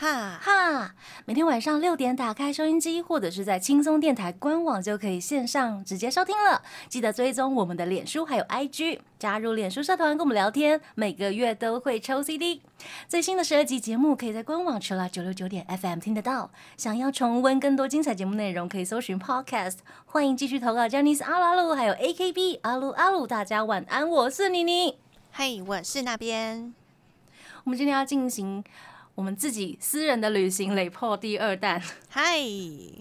[0.00, 0.94] 哈，哈。
[1.26, 6.62] 每天晚上六点打开收音机，或者是在轻松电台官网就可以线上直接收听了。
[6.88, 12.62] 记得追踪我们的脸书还有 IG，加入脸书社团跟我们聊天，每个月都会抽 CD。
[13.08, 16.50] 最新的十二集节目可以在官网 l o 九六九点 FM 听得到。
[16.78, 19.80] 想要重温更多精彩节目内容，可以搜寻 Podcast。
[20.06, 23.26] 欢迎继续投稿 j a n i c e 阿鲁阿鲁，还有 AKB 阿鲁阿鲁。
[23.26, 24.96] 大家晚安，我是妮妮。
[25.30, 26.72] 嘿，我是那边。
[27.64, 28.64] 我们今天要进行
[29.19, 31.81] 我们自己私人的旅行累破第二弹。
[32.09, 32.37] 嗨，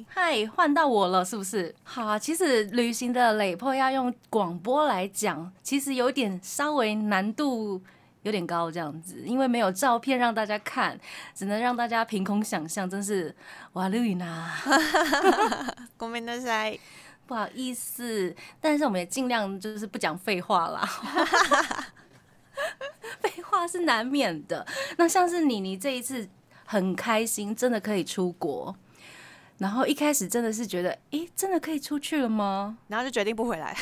[0.08, 1.74] 嗨，换到我了，是不是？
[1.82, 7.82] 好啊，其实旅行的累破要用广播来讲，其实有点稍微难度
[8.22, 10.98] 有点高，这样子，因为没有照片让大家看，
[11.34, 13.34] 只能让大家凭空想象，真是
[13.72, 14.48] 哇绿呐，
[15.98, 16.78] ごめんなさい。
[17.26, 20.86] 不好意思，但是我们也尽量就是不讲废话啦。
[23.21, 24.65] 废话是难免的。
[24.97, 26.27] 那像是你，你这一次
[26.65, 28.75] 很开心，真的可以出国。
[29.57, 32.77] 然后一开始真的是觉得，诶，真的可以出去了吗？
[32.87, 33.75] 然后就决定不回来。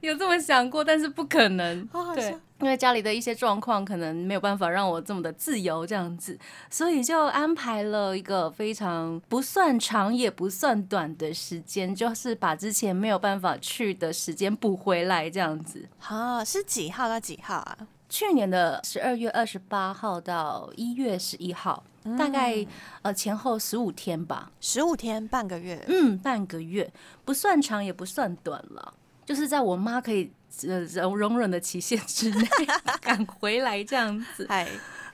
[0.02, 1.86] 有这么想过，但是不可能。
[1.86, 6.38] 对好好笑，因为家里的一些状况，可能没有办法让我这么的自由这样子，
[6.70, 15.88] 所以就安排了一个非常不算长也不算短的时间，就是把之前没有办法去的时间补回来这样子。
[15.98, 17.78] 好，是几号到几号啊？
[18.08, 21.84] 去年的十二月二十八号到一月十一号，
[22.18, 22.66] 大概
[23.02, 25.84] 呃前后十五天吧，十五天，半个月。
[25.86, 26.92] 嗯，半个月，
[27.24, 28.94] 不算长也不算短了，
[29.30, 30.28] 就是在我妈可以
[30.66, 32.48] 呃容容忍的期限之内
[33.00, 34.44] 赶回来这样子。
[34.48, 34.66] 嗨，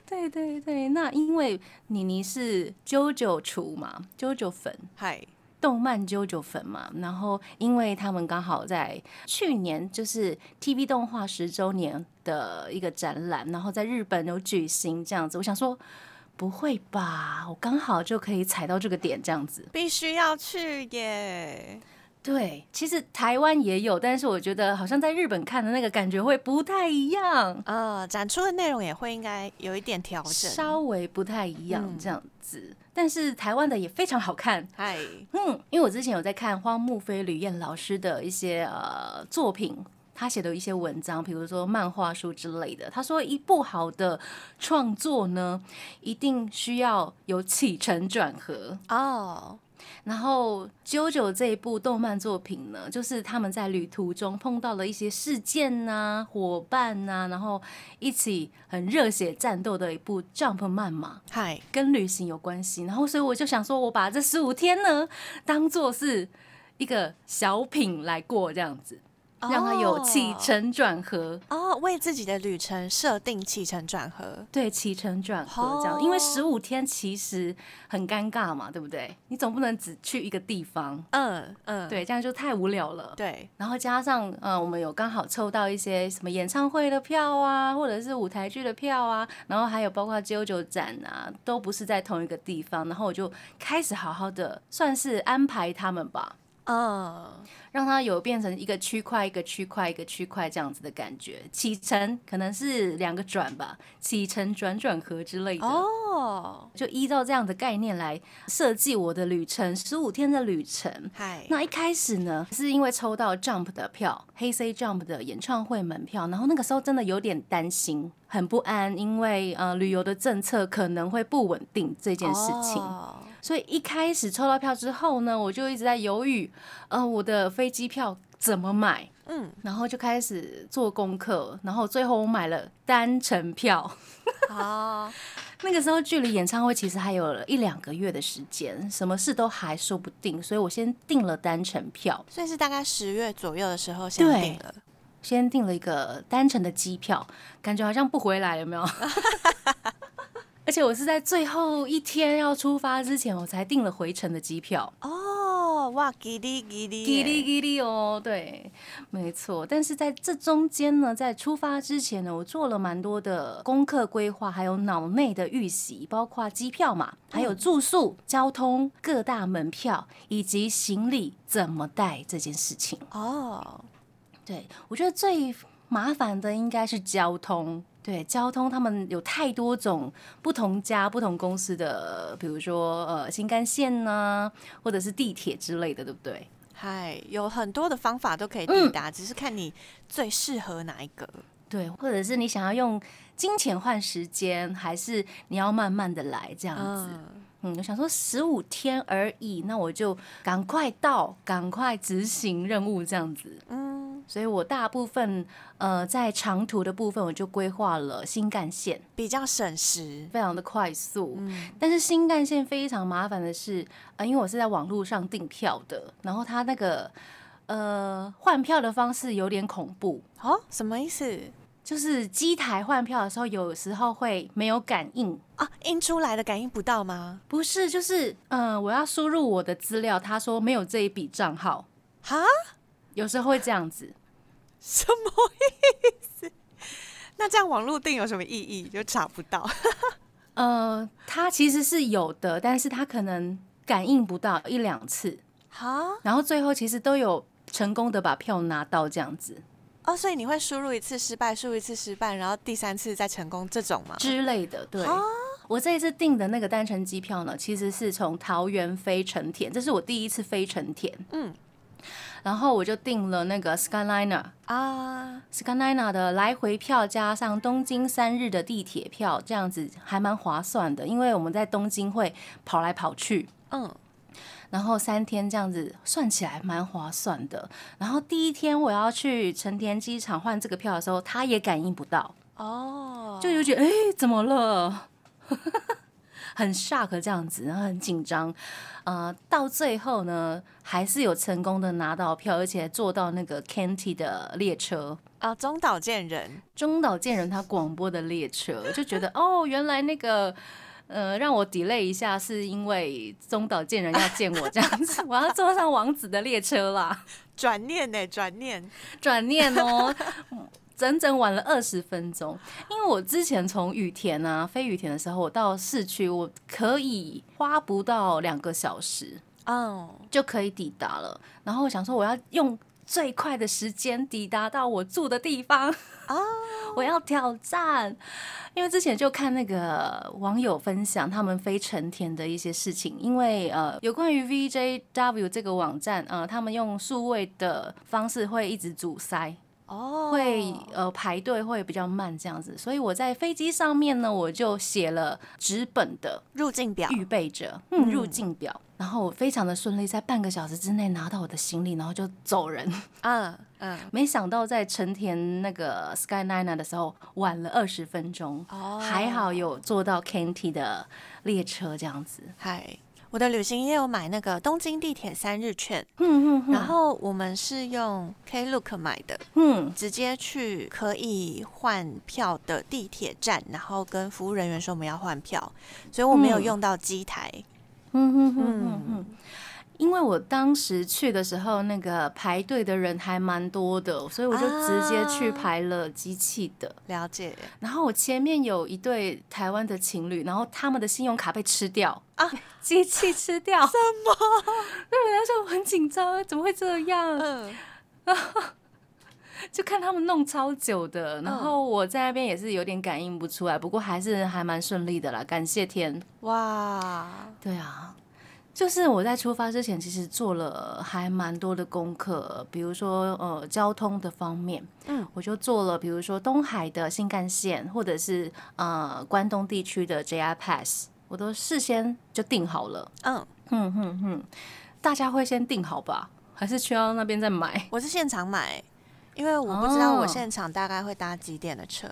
[0.07, 5.21] 对对对，那因为妮妮是啾啾厨嘛，啾啾粉，嗨，
[5.61, 15.77] 动漫啾啾粉嘛，然后因为他们刚好在去年就是 TV 动画十周年的一个展览，然后在日本有举行这样子，我想说
[16.35, 19.69] 不会吧，我刚好就可以踩到这个点这样子。
[19.71, 21.79] 必须要去耶。
[22.27, 30.51] 对，其实台湾也有，但是我觉得好像在日本看的那个感觉会不太一样，呃，展出的内容也会应该有一点调整。
[30.51, 32.75] 稍微不太一样嗯这样子。
[32.93, 34.97] 但是台湾的也非常好看，嗨，
[35.31, 39.77] 嗯，因为我之前有在看荒木飞吕彦老师的一些呃作品。
[40.19, 42.89] 他写的一些文章，比如说漫画书之类的。
[42.89, 44.19] 他说，一部好的
[44.57, 45.61] 创作呢，
[46.01, 48.75] 一定需要有起承转合。
[48.89, 49.59] 哦，
[50.03, 57.61] 然后《JOJO》这一部动漫作品呢，就是他们在旅途中碰到了一些事件呐、伙伴呐、然后
[57.99, 62.83] 一起很热血战斗的一部 Jump 漫嘛，嗨，跟旅行有关系。
[62.83, 65.07] 然后所以我就想说，我把这十五天呢，
[65.45, 66.27] 当做是
[66.77, 68.99] 一个小品来过，这样子，
[69.41, 71.39] 让他有起承转合。
[71.49, 74.45] 哦，为自己的旅程设定起承转合。
[74.51, 77.55] 对，起承转合这样，因为十五天其实
[77.87, 79.15] 很尴尬嘛，对不对？
[79.27, 83.13] 你总不能只去一个地方，嗯嗯，对，这样就太无聊了。
[83.15, 92.87] 对，然后加上呃，我们有刚好抽到一些什么演唱会的票啊，或者是舞台剧的票啊，然后还有包括九九展啊，都不是在同一个地方。
[92.87, 96.35] 然后我就开始好好的算是安排他们吧，
[96.67, 97.25] 嗯，
[97.71, 101.43] 让它有变成一个区块一个区块一个区块这样子的感觉。
[101.51, 105.65] 起承可能是两个转吧，起承转转合之类的。
[105.65, 110.91] 哦，就依照这样的概念来设计我的旅程，十五天的旅程。
[111.13, 122.81] 嗨，那一开始呢，是因为抽到 Jump 的票，黑 C Jump 的演唱会门票，然后那个时候真的有点担心，很不安，因为呃旅游的政策可能会不稳定这件事情。
[122.81, 126.51] 哦所以一开始抽到票之后呢，我就一直在犹豫，
[126.89, 129.09] 呃，我的飞机票怎么买？
[129.29, 133.91] 嗯，然后就开始做功课，然后最后我买了单程票。
[134.49, 135.11] 好
[135.63, 142.23] 那个时候距离演唱会其实还有了一两个月的时间，什么事都还说不定，所以我先订了单程票。
[142.29, 144.73] 所以是大概十月左右的时候先对定了。
[145.21, 147.25] 先订了一个单程的机票，
[147.61, 148.83] 感觉好像不回来，有没有？
[150.67, 154.91] 而且我是在最后一天要出发之前，我才订了回程的机票。
[154.99, 158.69] 哦，哇，叽哩叽哩耶，叽哩叽哩哦，对，
[159.09, 159.65] 没错。
[159.65, 172.99] 但是在这中间呢，在出发之前呢，我做了蛮多的功课规划，还有脑内的预习，包括机票嘛，还有住宿、交通、各大门票以及行李怎么带这件事情。
[173.11, 173.79] 哦，
[174.43, 175.55] 对我觉得最
[175.87, 177.85] 麻烦的应该是交通。
[178.07, 180.09] 对，交通他们有太多种
[180.41, 184.49] 不同家、不同公司的，比如说呃新干线呢，
[184.81, 186.47] 或者是地铁之类的，对不对？
[186.73, 189.73] 嗨，有很多的方法都可以抵达，只是看你
[190.07, 191.27] 最适合哪一个。
[191.67, 192.97] 对，或者是你想要用
[193.35, 197.09] 金钱换时间，还是你要慢慢的来这样子？
[197.63, 203.57] 嗯，我想说十五天而已，那我就赶快到，赶快执行任务这样子。
[203.67, 203.96] 嗯，
[204.27, 205.45] 所以我大部分
[205.77, 211.35] 呃在长途的部分，我就规划了新干线，比较省时，非常的快速。
[211.39, 213.85] 嗯，但是新干线非常麻烦的是，
[214.17, 217.09] 呃，因为我是在网络上订票的，然后它那个
[217.67, 220.21] 呃换票的方式有点恐怖。
[220.41, 221.39] 哦，什么意思？
[221.83, 227.39] 就是机台换票的时候，有时候会没有感应啊，印出来的感应不到吗？
[227.47, 231.85] 不是，就是嗯，我要输入我的资料，他说没有这一笔账号，
[232.21, 232.35] 哈，
[233.17, 234.13] 有时候会这样子，
[234.79, 236.51] 什么意思？
[237.37, 238.83] 那这样网络订有什么意义？
[238.87, 239.67] 就查不到？
[240.53, 249.63] 呃，它其实是有的，但是它可能感应不到一两次，好，然后最后其实都有成功的把票拿到这样子。
[250.03, 254.15] 哦，所以你会输入一次失败，输入一次失败，然后第三次再成功这种吗？
[254.19, 255.03] 之类的，对。
[255.67, 261.11] 我这一次订的那个单程机票呢，其实是从桃园飞成田，这是我第一次飞成田。
[261.31, 261.51] 嗯。
[262.47, 272.33] 然后我就订了那个 Skyliner 啊，Skyliner 的来回票加上东京三日的地铁票，这样子还蛮划算的，因为我们在东京会
[272.63, 273.49] 跑来跑去。
[273.71, 273.93] 嗯。
[274.69, 277.69] 然后三天这样子算起来蛮划算的。
[277.97, 285.09] 然后第一天我要去成田机场换这个票的时候，他也感应不到哦，就有觉得哎怎么了，
[286.57, 288.51] 很 shock 这样子，然后很紧张。
[289.03, 300.55] 呃，到最后呢，还是有成功的拿到票，而且坐到那个 Kanty 的列车啊，中岛健人，中岛健人他广播的列车，就觉得哦，原来那个。
[301.09, 307.23] 呃，让我 delay 一下，是因为中岛健人要见我这样子，我要坐上王子的列车啦。
[307.55, 308.27] 转念呢？
[308.27, 308.83] 转念，
[309.21, 310.13] 转念哦，
[310.97, 312.57] 整整晚了二十分钟。
[312.89, 321.39] 因为我之前从羽田啊飞羽田的时候，我到市区我可以花不到两个小时，哦，就可以抵达了。
[321.63, 322.77] 然后我想说，我要用。
[323.09, 325.89] 最快的时间抵达到我住的地方
[326.25, 326.35] 啊！
[326.93, 328.13] 我要挑战，
[328.73, 339.55] 因为之前就看那个网友分享他们飞成田的一些事情，因为呃，有关于 VJW 这个网站，呃，他们用数位的方式会一直阻塞。
[339.87, 352.91] 哦，会呃排队会比较慢这样子，所以我在飞机上面呢，我就写了纸本的入境表，预备着，嗯，入境表，然后我非常的顺利，在半个小时之内拿到我的行李，然后就走人。
[353.21, 361.07] 嗯嗯，没想到在成田那个 Skyliner 的时候晚了二十分钟，哦，还好有坐到 Kanty 的
[361.43, 362.97] 列车这样子，嗨。
[363.37, 375.71] 我的旅行也有买那个东京地铁三日券，嗯嗯，然后我们是用 Klook 买的，嗯，直接去可以换票的地铁站，然后跟服务人员说我们要换票，
[376.11, 377.51] 所以我没有用到机台，
[378.13, 379.03] 嗯嗯嗯。
[379.07, 379.25] 嗯。
[379.97, 386.95] 因为我当时去的时候，那个排队的人还蛮多的，所以我就直接去排了机器的。
[387.07, 387.55] 了解。
[387.79, 392.49] 然后我前面有一对台湾的情侣，然后他们的信用卡被吃掉啊，
[392.79, 393.85] 机器吃掉。
[393.85, 394.35] 什么？
[395.09, 397.37] 对，那时候很紧张，怎么会这样？
[397.39, 397.75] 嗯。
[399.71, 406.21] 就看他们弄超久的，然后我在那边也是有点感应不出来，不过还是还蛮顺利的啦，感谢天。
[406.41, 407.27] 哇。
[407.59, 408.13] 对啊。
[408.77, 423.11] 就是我在出发之前，其实做了还蛮多的功课，比如说呃交通的方面，嗯，我就做了，比如说东海的新干线，或者是呃关东地区的 JR Pass，我都事先就订好了。
[423.23, 424.43] 嗯哼哼哼，
[425.01, 426.29] 大家会先订好吧？
[426.53, 427.87] 还是去到那边再买？
[427.89, 428.83] 我是现场买，
[429.33, 432.07] 因为我不知道我现场大概会搭几点的车。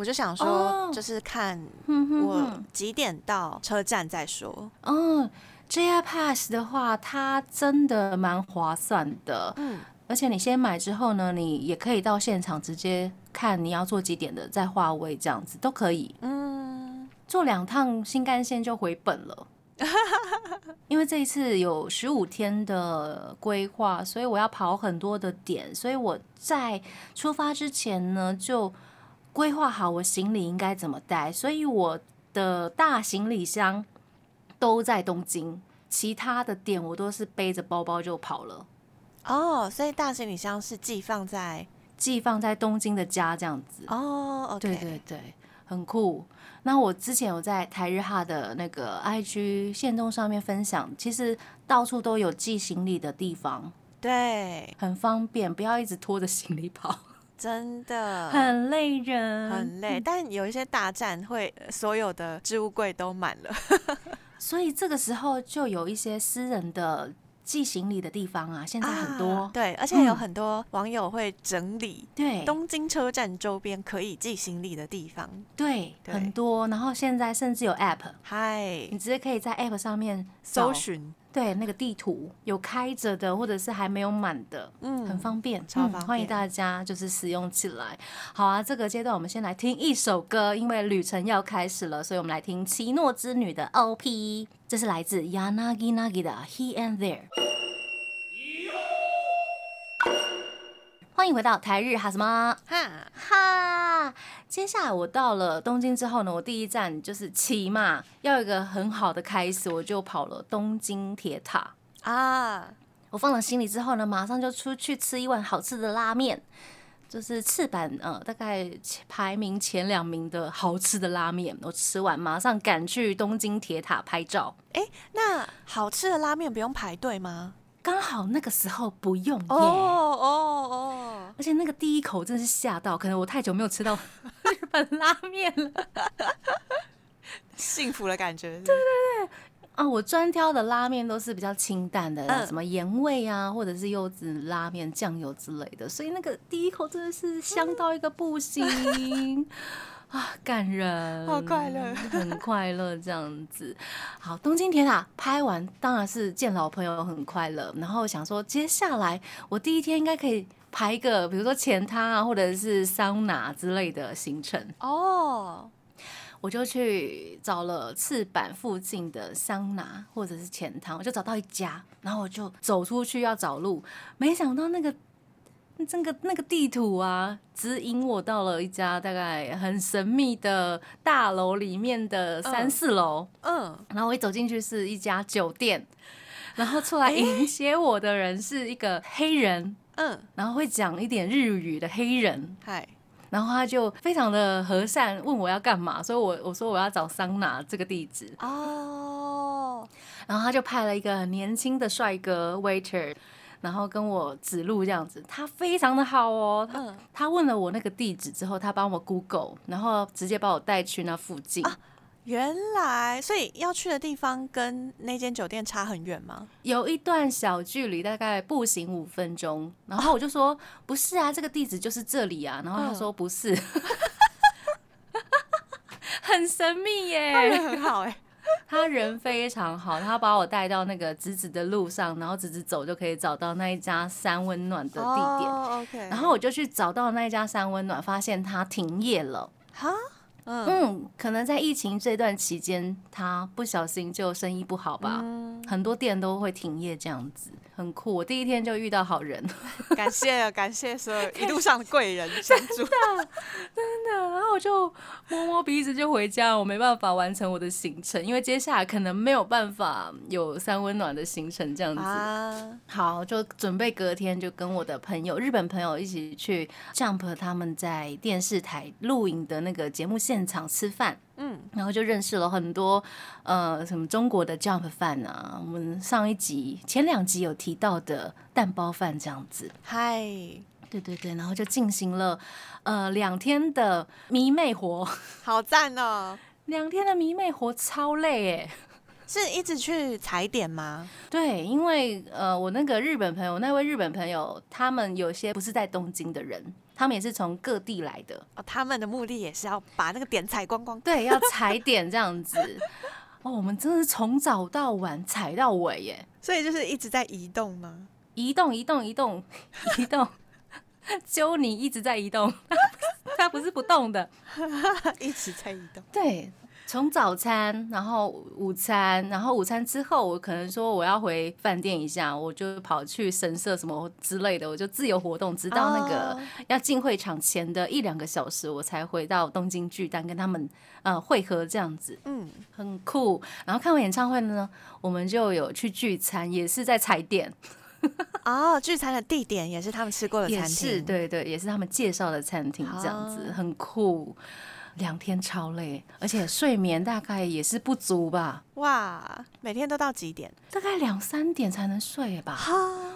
[0.00, 4.70] 我就想说，就是看我几点到车站再说。
[4.80, 5.30] 嗯
[5.68, 9.52] ，JR Pass 的话，它真的蛮划算的。
[9.58, 9.78] 嗯，
[10.08, 16.14] 而且你先买之后呢，你也可以到现场直接看你要坐几点的，再划位这样子都可以。
[16.22, 19.46] 嗯，坐两趟新干线就回本了。
[20.88, 26.80] 因为这一次有十五天的规划，所以我要跑很多的点，所以我在
[27.14, 28.72] 出发之前呢就。
[29.32, 31.98] 规划好我行李应该怎么带，所以我
[32.32, 33.84] 的大行李箱
[34.58, 38.66] 都在东京，其他的点我都是背着包包就跑了。
[39.24, 43.84] 哦，所以大行李箱是寄放在寄放在东京的家这样子。
[43.88, 45.34] 哦，对对对，
[45.64, 46.24] 很酷。
[46.62, 56.98] 那我之前有在台日哈的那个 IG 线动上面分享，其实到处都有寄行李的地方，对，很方便，不要一直拖着行李跑，
[57.40, 59.98] 真的很累人，很累。
[59.98, 63.50] 但有一些大站会所有的置物柜都满了，
[64.38, 67.12] 所以这个时候就有一些私人的。
[67.42, 76.68] 寄行李的地方啊，现在很多，对，而且有很多网友会整理，对，东京车站周边可以寄行李的地方，对，很多。
[76.68, 81.12] 然后现在甚至有 App，嗨，你直接可以在 App 上面搜寻。
[81.32, 87.96] 对，那个地图有开着的，或者是还没有满的，嗯，很方便，超方便，欢迎大家就是使用起来。
[88.34, 97.28] 好啊，这个阶段我们先来听一首歌，因为旅程要开始了，所以我们来听奇诺之女的 OP，这是来自 Yanagi Nagi 的 He and There。
[101.20, 104.14] 欢迎回到台日哈什么哈哈。
[104.48, 111.74] 接下来我到了东京之后呢，我第一站就是骑嘛，要有一个很好的开始，我就跑了东京铁塔
[112.04, 112.70] 啊。
[113.10, 116.40] 我放了行李之后呢，马上就出去吃一碗好吃的拉面，
[117.06, 118.70] 就是赤坂呃大概
[119.06, 121.54] 排名前两名的好吃的拉面。
[121.60, 124.56] 我吃完马上赶去东京铁塔拍照。
[124.72, 124.80] 哎，
[125.12, 127.52] 那好吃的拉面不用排队吗？
[127.82, 130.68] 刚好那个时候不用耶，哦哦。
[130.70, 133.98] 哦，而且那个第一口真的是吓到，可能我太久没有吃到
[134.44, 135.86] 日本拉面了，
[137.56, 138.50] 幸福的感觉。
[138.58, 139.28] 对对对，
[139.76, 148.66] 啊，我专挑的拉面都是比较清淡的，什么盐味啊，或者是柚子拉面、酱油之类的，所以那个第一口真的是香到一个不行。
[150.10, 153.76] 啊，感人，好快乐，很快乐这样子。
[154.18, 157.72] 好，东京铁塔拍完，当然是见老朋友很快乐。
[157.76, 164.60] 然后想说，接下来我第一天应该可以排一个，比如说前汤啊，或者是桑拿之类的行程。
[164.80, 165.70] 哦，
[166.40, 173.84] 我就去找了赤坂附近的桑拿或者是前汤，我就找到一家，然后我就走出去要找路，
[174.16, 174.92] 没想到那个。
[175.86, 183.26] 这个那个地图啊，指引我到了一家大概很神秘的大楼里面的三四楼。
[183.42, 185.86] 嗯，然后我一走进去是一家酒店，
[186.54, 189.74] 然后出来迎接我的人是一个黑人。
[189.96, 192.56] 嗯，然后会讲一点日语的黑人。
[192.64, 192.86] 嗨，
[193.30, 198.32] 然后他就非常的和善，问我要干嘛，所以我我说我要找桑拿这个地址。
[198.40, 199.86] 哦，
[200.26, 203.14] 然后他就派了一个年轻的帅哥 waiter。
[203.60, 206.68] 然后跟我指路这样子，他非常的好哦。
[206.70, 211.64] 他他问了我那个地址之后，他帮我 Google，然后直接把我带去那附近。
[212.24, 216.46] 原来，所以要去的地方跟那间酒店差很远吗？
[216.62, 219.72] 有一段小距离，大概步行五分钟。
[219.86, 222.60] 然后我就说不是啊，这个地址就是这里啊。
[222.62, 223.58] 然后他说不是，
[226.22, 228.16] 很神秘耶，很好哎。
[228.68, 235.50] 他人非常好，他把我带到那个直直的路上，然后直直走就可以找到那一家三温暖的地点。
[235.52, 239.50] OK，然后我就去找到那一家三温暖，发现它停业了。
[239.72, 239.92] 哈。
[240.52, 245.22] 嗯，可能在疫情这段期间，他不小心就生意不好吧，
[245.68, 248.12] 很多店都会停业，这样子很酷。
[248.12, 249.44] 我第一天就遇到好人，
[249.94, 253.28] 感谢感谢所有一路上的贵人相助，真的
[253.76, 254.30] 真的。
[254.30, 254.92] 然后我就
[255.28, 262.78] 摸摸鼻子就回家，我没办法完成我的行程，因为接下来可能没有办法有三温暖的行程这样子。
[262.86, 273.02] 好，就准备隔天就跟我的朋友日本朋友一起去 Jump 他们在电视台录影的那个节目现场吃饭，嗯，然后就认识了很多，
[273.42, 280.24] 呃，什么中国的 Jump 饭啊，我们上一集前两集有提到的蛋包饭这样子，嗨，
[280.90, 282.38] 对对对，然后就进行了
[282.82, 285.08] 呃两天的迷妹活，
[285.44, 288.70] 好赞哦，两天的迷妹活超累哎。
[289.32, 291.08] 是一直去踩点吗？
[291.30, 296.60] 对，因为呃，我那个日本朋友，那位日本朋友，他们有些不是在东京的人，
[296.96, 298.44] 他们也是从各地来的。
[298.56, 301.00] 哦，他们的目的也是要把那个点踩光光。
[301.02, 302.58] 对，要踩 点这样子。
[303.42, 306.26] 哦，我们真的是从早到晚踩到尾耶。
[306.42, 308.08] 所以就是一直在移动吗？
[308.34, 309.40] 移动，移动，移动，
[309.96, 310.26] 移动。
[311.26, 312.52] 揪你一直在移动，
[313.38, 314.28] 它不是不动的，
[315.20, 316.02] 一直在移动。
[316.12, 316.52] 对。
[316.86, 318.26] 从早餐，然后
[318.56, 326.36] 午餐，然后午餐之后，我可能说我要回饭店一下，我就跑去神社什么之类的，我就自由活动，直到那个
[326.66, 330.68] 要进会场前的一两个小时，我才回到东京巨蛋跟他们
[331.04, 333.40] 呃会合这样子，嗯，很酷。
[333.64, 334.68] 然后看完演唱会呢，
[335.00, 337.54] 我们就有去聚餐，也是在踩点。
[338.44, 344.36] 哦，聚餐的地点也是他们吃过的餐厅，对对，也是他们介绍的餐厅，这样子很酷。
[345.00, 348.62] 两天超累，而且睡眠大概也是不足吧。
[348.74, 350.50] 哇，每天都到几点？
[350.70, 352.58] 大概两三点才能睡吧。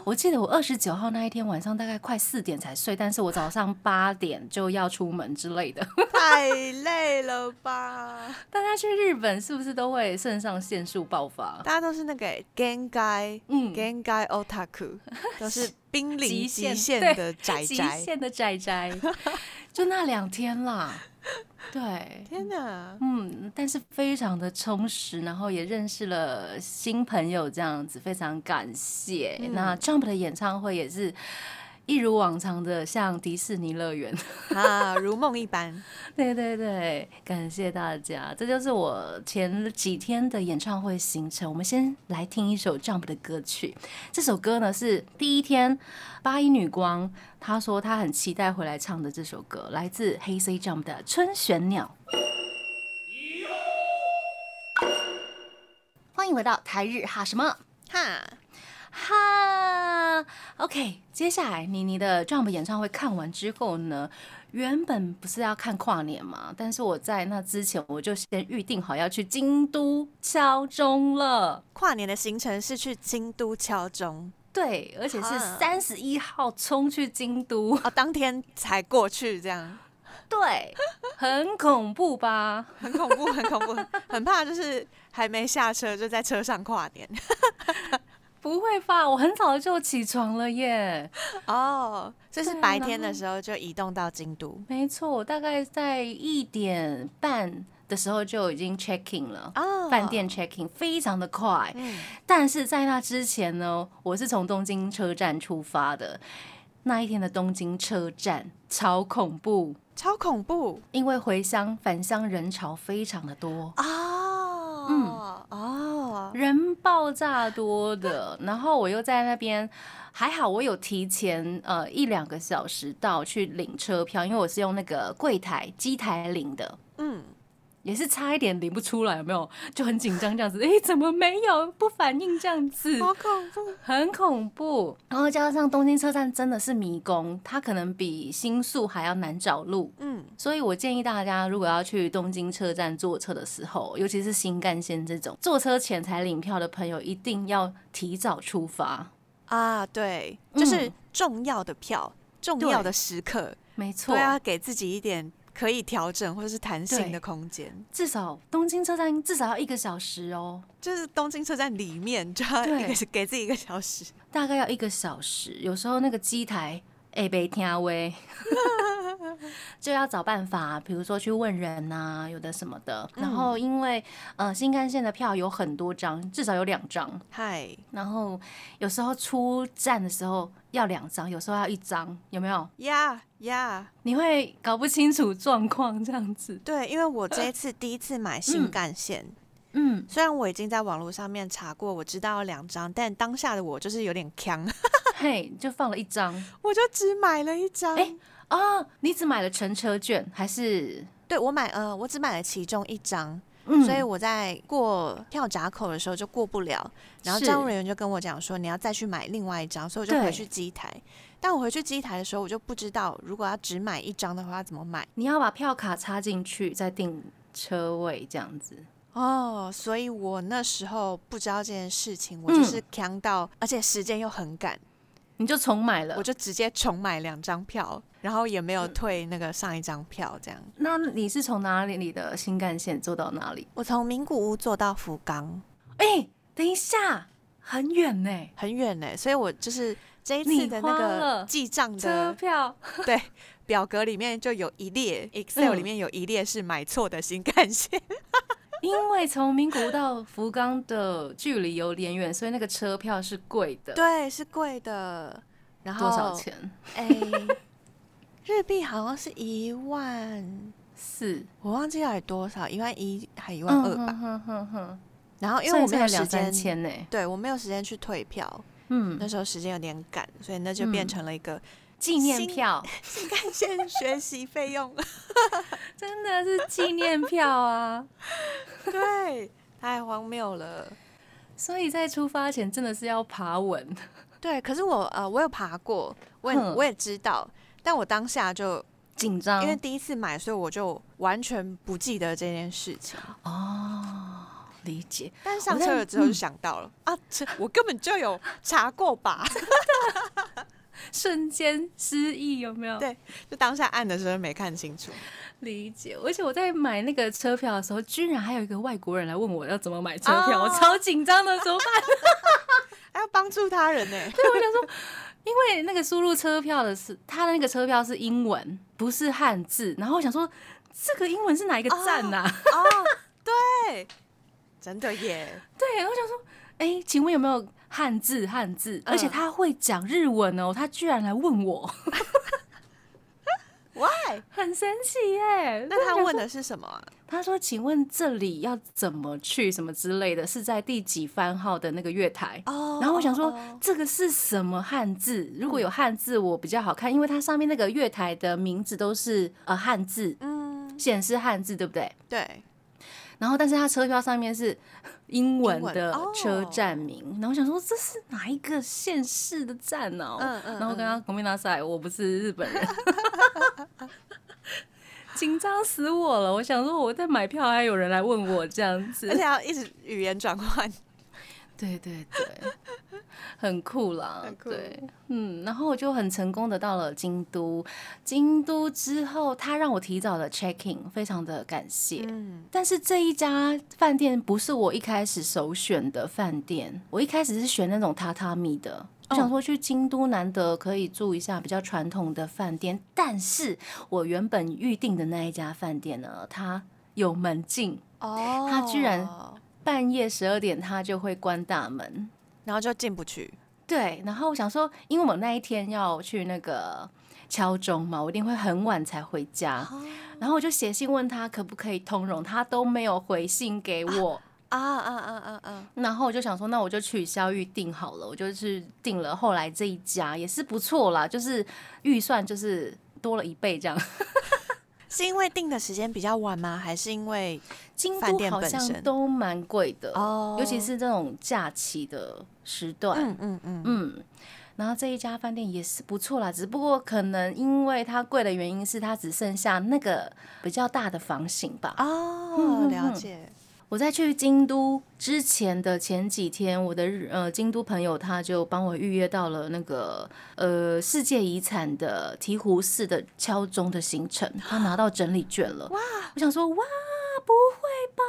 [0.02, 5.86] 我记得我二十九号那一天晚上大概快四点才睡，但是我早上八点就要出门之类的。
[6.12, 8.18] 太累了吧？
[8.50, 11.60] 大家去日本是不是都会肾上腺素爆发？
[11.64, 12.26] 大家都是那个
[12.56, 14.98] Gengai，嗯，Gengai Otaku，
[15.38, 18.92] 都是濒临极限的宅宅，极限的宅宅，
[19.72, 20.94] 就那两天啦。
[21.72, 29.40] 对，天哪，嗯，但是非常的充实，然后也认识了新朋友，这样子非常感谢。
[29.52, 31.12] 那 Jump 的演唱会也是
[31.86, 34.16] 一如往常的像迪士尼乐园
[34.54, 35.82] 啊，如梦一般。
[36.16, 41.48] 对对对，感谢大家，这就是我前几天的演唱会行程。
[41.48, 43.76] 我们先来听一首 Jump 的歌曲，
[44.10, 45.78] 这首歌呢是第一天
[46.22, 47.12] 八一女光。
[47.38, 51.94] 她说她很期待回来唱的这首歌，来自黑 C Jump 的《春玄鸟》。
[56.14, 57.58] 欢迎回到台日哈什么
[57.90, 58.33] 哈
[58.94, 60.24] 哈。
[60.58, 64.08] OK，接下来妮妮的 Jump 演唱会看完之后呢，
[64.52, 71.62] 原本不是要看跨年嘛，但是我在那之前我就先预定好要去京都敲钟了。
[71.72, 74.32] 跨年的行程是去京都敲钟。
[74.52, 79.76] 对，而且是三十一号冲去京都哦，当天才过去这样，
[80.28, 80.72] 对，
[81.16, 82.64] 很恐怖吧？
[82.78, 87.08] 很恐怖，很恐怖，很怕，就是还没下车就在车上跨年。
[88.44, 89.08] 不会吧？
[89.08, 91.10] 我很早就起床了耶。
[91.48, 97.64] 哦，这是白天的时候就移动到京都，没错，大概在一点半。
[97.86, 99.52] 的时候就已经 checking 了，
[99.90, 101.72] 饭店 checking 非常的快，
[102.24, 106.18] 但是在那之前呢，我是从东京车站出发的，
[106.84, 113.84] 那一天的东京车站超恐怖，超恐怖，因为回乡返乡人潮非常的多啊，
[114.88, 115.04] 嗯。
[115.50, 119.68] 哦，人爆炸多的，然后我又在那边，
[120.12, 127.22] 还好我有提前呃一两个小时到去领车票，因为我是用那个柜台机台领的，嗯。
[127.84, 129.48] 也是差一点领不出来，有没有？
[129.74, 133.00] 就很紧张这样子，哎，怎么没有不反应这样子？
[133.00, 134.96] 好恐怖，很恐怖。
[135.08, 139.92] 然后加上东京车站真的是迷宫，它可能比新宿还要难找路。
[139.98, 149.10] 嗯，所以我建议大家，如果要去东京车站坐车的时候，尤其是新干线这种坐车前才领票的朋友，一定要提早出发
[149.46, 149.86] 啊！
[149.86, 155.30] 对，就是重要的票，重要的时刻，没错，都要给自己一点。
[155.54, 160.62] 可以调整或者是弹性的空间，至少东京车站至少要一个小时哦。
[160.80, 165.52] 就是东京车站里面就要一个给自己一个小时，大概要一个小时。
[165.60, 166.82] 有时候那个机台
[167.14, 168.14] 哎被听喂，
[169.80, 173.08] 就要找办法，比如说去问人呐，有的什么的。
[173.16, 174.02] 然后因为
[174.36, 177.20] 呃新干线的票有很多张，至少有两张。
[177.30, 178.40] 嗨，然后
[178.78, 180.50] 有时候出站的时候。
[180.74, 182.68] 要两张，有时候要一张，有没有？
[182.78, 186.60] 呀呀，你会搞不清楚状况这样子。
[186.64, 189.34] 对，因为我这一次第一次买新干线，嗯，
[190.08, 194.66] 虽然我已经在网络上面查过，我知道两张，但当下的我就是有点坑，
[195.16, 197.96] 嘿，就放了一张，我就只买了一张。
[197.96, 198.14] 哎，
[198.48, 201.04] 啊，你只买了乘车券还是？
[201.26, 203.40] 对我买，呃，我只买了其中一张。
[203.86, 210.92] 所以我在过票闸口的时候就过不了，然后站务人员就跟我讲说你要再去买另外一张，所以我就回去机台。
[211.40, 215.08] 但我回去机台的时候，我就不知道如果要只买一张的话怎么买。
[215.14, 218.76] 你要把票卡插进去再订车位这样子。
[219.14, 224.78] 哦，所以我那时候不知道这件事情，我就是强到，而且时间又很赶。
[225.36, 230.60] 你就重买了，我就直接重买两张票，然后也没有退那个上一张票，这样。
[230.76, 233.66] 那你是从哪里里的新干线坐到哪里？
[233.74, 235.60] 我从名古屋坐到福冈。
[235.96, 237.26] 哎，等一下，
[237.58, 243.20] 很远呢，很远呢，所以我就是这一次的那个记账的车票， 对，
[243.66, 248.00] 表格里面就有一列，Excel 里面有一列是买错的新干线。
[248.84, 253.94] 因为从名古屋到福冈的距离有点远，所以那个车票是贵的。
[253.94, 255.42] 对，是贵的。
[255.82, 256.70] 然后多少钱？
[256.96, 257.08] 哎，
[258.44, 264.98] 日币好像是一万四，我忘记了多少，一万一还一万二吧。
[265.40, 268.64] 然后因为我没有时间呢，对我没有时间去退票。
[268.88, 271.60] 嗯，那时候时间有点赶，所以那就变成了一个。
[271.98, 274.94] 纪念票，新干线学习费用，
[275.96, 278.04] 真的是纪念票啊！
[278.84, 280.86] 对，太荒谬了。
[281.56, 283.96] 所以在出发前真的是要爬稳。
[284.40, 287.48] 对，可是我呃，我有爬过，我也我也知道，
[287.82, 288.84] 但我当下就
[289.16, 293.18] 紧张，因为第一次买，所以我就完全不记得这件事情。
[293.44, 294.44] 哦，
[294.82, 295.32] 理解。
[295.42, 299.46] 但上车了之后就想到了啊，这我根本就有查过吧。
[301.14, 302.98] 瞬间失忆有没有？
[302.98, 303.16] 对，
[303.48, 305.12] 就当下按的时候没看清楚。
[305.60, 311.86] 理解，而且我在买那个车票的时候，居然还有一个外国人来问我要怎么买车票，我超紧张的，怎么办？
[313.14, 314.18] 还要帮助他人呢？
[314.34, 314.88] 对，我想说，
[315.44, 320.50] 因为那个输入车票的是他的那个车票是英文，不是汉字，然后我想说，
[320.92, 322.44] 这个英文是哪一个站呐？
[322.44, 322.84] 哦，
[323.44, 324.06] 对，
[324.80, 325.62] 真的耶。
[325.78, 326.36] 对，然后想说，
[326.78, 328.44] 哎，请问有没有汉字？
[328.44, 331.88] 汉字，而且他会讲日文哦，他居然来问我。
[333.94, 334.42] Why？
[334.50, 335.86] 很神奇耶！
[335.88, 337.00] 那他问的是什么？
[337.28, 339.70] 他说：“请问这里要怎么去？
[339.70, 340.44] 什么之类的？
[340.44, 342.98] 是在第几番号的那个月台？”哦。
[343.00, 345.48] 然后我想说，这个是什么汉字？
[345.60, 352.12] 如果有汉字，我比较好看，因为它上面那个月台的名字都是呃汉字，嗯，显示汉字，对不对？
[352.28, 352.64] 对。
[353.44, 354.74] 然后，但是他车票上面是
[355.28, 360.38] 英文的车站名，然后我想说这是哪一个县市的站呢？
[360.40, 360.78] 嗯嗯。
[360.78, 362.88] 然后跟他同面大赛，我不是日本人，
[365.36, 366.54] 紧张死我了。
[366.54, 370.90] 我想说我在买票，还有人来问我这样子，而且要一直语言转换。
[371.76, 372.46] 对对对，
[373.56, 377.84] 很酷啦，对，嗯，然后我就很成功的到了京都，
[378.24, 382.24] 京都之后他让我提早的 check in，非常的感谢。
[382.28, 393.78] 嗯，但是这一家饭店不是我一开始首选的饭店，我一开始是选那种榻榻米的，我想说去京都难得可以住一下比较传统的饭店，但是
[394.08, 396.82] 我原本预定的那一家饭店呢，它
[397.14, 399.28] 有门禁哦，它居然。
[399.84, 402.30] 半夜十二点，它就会关大门，
[402.64, 403.52] 然后就进不去。
[403.86, 407.08] 对，然后我想说，因为我那一天要去那个
[407.48, 409.86] 敲钟嘛，我一定会很晚才回家。
[410.38, 414.40] 然后我就写信问他可不可以通融，他都没有回信给我。
[414.70, 415.86] 啊啊啊啊啊！
[415.94, 421.64] 然后我就想说，那我就取消预定好了，我就是订了后来这一家，也是不错啦，就是
[422.02, 423.96] 预算就是多了一倍这样。
[425.08, 426.76] 是因为订的时间比较晚吗？
[426.76, 427.60] 还是因为
[427.94, 433.18] 京都好像都蛮贵的哦，尤其是这种假期的时段。
[433.18, 434.24] 嗯嗯嗯嗯。
[434.76, 441.94] 然后这一家饭店也是不错啦，只不过可能因为它贵的原因是它只剩下那个比较大的房型吧。
[441.98, 443.48] 哦，了解。
[443.90, 455.86] 我在去京都之前的前几天，我的呃京都朋友他就帮我预约到了那个呃世界遗产的醍醐寺的敲钟的行程，他拿到整理券了。
[455.90, 456.00] 哇！
[456.34, 456.76] 我想说哇，
[457.44, 458.22] 不会吧？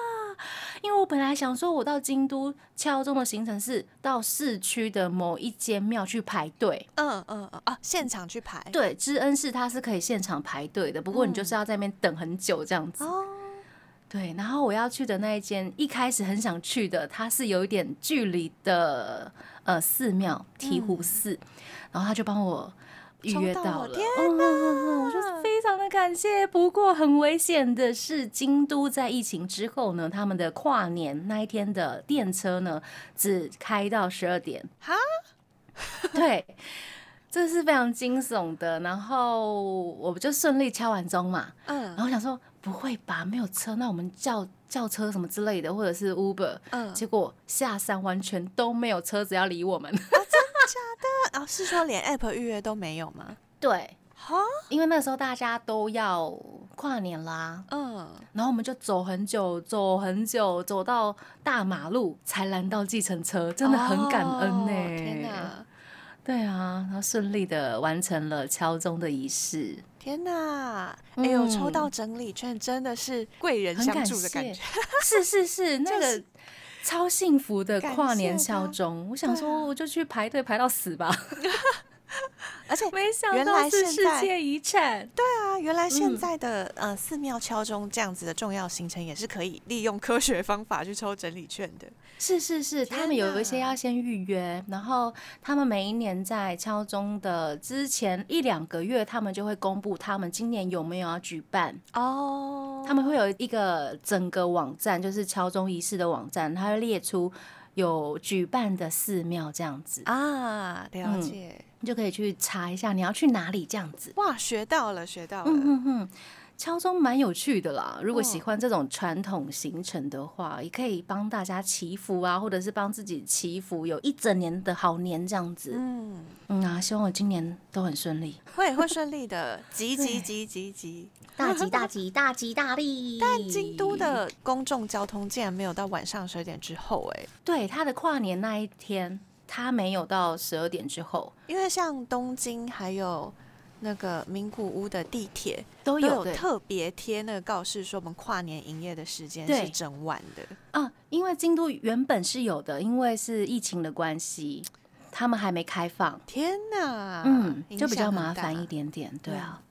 [0.81, 6.87] 因为我本来想说，我到京都敲钟的行程是到市区的某一间庙去排队。
[6.95, 8.61] 嗯嗯嗯啊，现场去排。
[8.71, 13.03] 对，知恩寺它是可以现场排队的，不过你就是要在那边等很久这样子。
[13.03, 13.23] 哦。
[14.07, 19.31] 对，然后我要去的那一间，一开始很想去的，它是有一点距离的，
[19.63, 21.37] 呃，寺庙醍醐寺，
[21.91, 22.71] 然后他就帮我
[23.25, 26.45] 预约到了，天我就非常的感谢。
[26.47, 32.81] 不过很危险的是，京都在疫情之后呢，他们的跨年那一天的电车呢，
[33.15, 34.63] 只开到十二点。
[34.79, 34.93] 哈，
[36.13, 36.45] 对，
[37.29, 38.79] 这是非常惊悚的。
[38.79, 39.53] 然后
[39.93, 42.39] 我就顺利敲完钟嘛，嗯，然后想说。
[42.65, 43.23] 不会吧？
[43.23, 46.57] 没有车，那我们叫叫车什么之类的，或者是 Uber。
[46.71, 49.93] 嗯，结果下山完全都没有车子要理我们。
[50.65, 50.79] 假
[51.31, 51.39] 的？
[51.39, 53.37] 啊，是说连 App 预约都没有吗？
[53.59, 54.35] 对，哈，
[54.69, 56.29] 因为那时候大家都要
[56.75, 57.63] 跨年啦。
[57.71, 64.67] 嗯，然后我们就走很久，走很久，走到大马路才拦到计程车，真的很感恩呢。
[64.97, 65.65] 天哪！
[66.23, 69.77] 对啊，然后顺利的完成了敲钟的仪式。
[69.99, 70.97] 天哪！
[71.15, 74.59] 哎呦，抽到整理券真的是贵人相助的感觉，
[75.03, 76.23] 是是是，那个
[76.85, 79.09] 超幸福的跨年效钟。
[79.09, 81.09] 我想说，我就去排队排到死吧。
[82.67, 85.07] 而且没想到是世界遗产。
[85.15, 91.87] 对啊，原来现在的呃寺庙敲钟这样子的重要行程，也是可以利用科学方法去抽整理券的。
[92.17, 102.83] 是是是，他们有一些要先预约，然后他们每一年在敲钟的之前一两个月，他们就会公布他们今年有没有要举办哦。
[102.87, 107.31] 他们会有一个整个网站，就是敲钟仪式的网站，它会列出
[107.73, 111.63] 有举办的寺庙这样子啊，了解。
[111.85, 114.11] 就可以去查一下你要去哪里这样子。
[114.15, 115.51] 哇，学到了，学到了。
[115.51, 116.09] 嗯嗯嗯。
[116.57, 125.73] 敲钟蛮有趣的啦，如果喜欢这种传统行程的话，也可以帮大家祈福啊，或者是帮自己祈福，有一整年的好年这样子。
[125.75, 133.17] 嗯嗯啊，希望我今年都很顺利，会会顺利的， 吉吉吉吉吉，大吉大吉大吉大利。
[133.19, 143.33] 但京都的公众交通竟然没有到晚上十二点之后，哎，对，他的跨年那一天，他没有到十二点之后，因为像东京还有。
[143.81, 150.91] 那个名古屋的地铁都有特别贴那个告示，说我们跨年营业的时间是整晚的啊。
[151.09, 154.63] 因为京都原本是有的，因为是疫情的关系，
[155.11, 156.19] 他们还没开放。
[156.25, 159.61] 天哪，嗯，就比较麻烦一点点，对啊。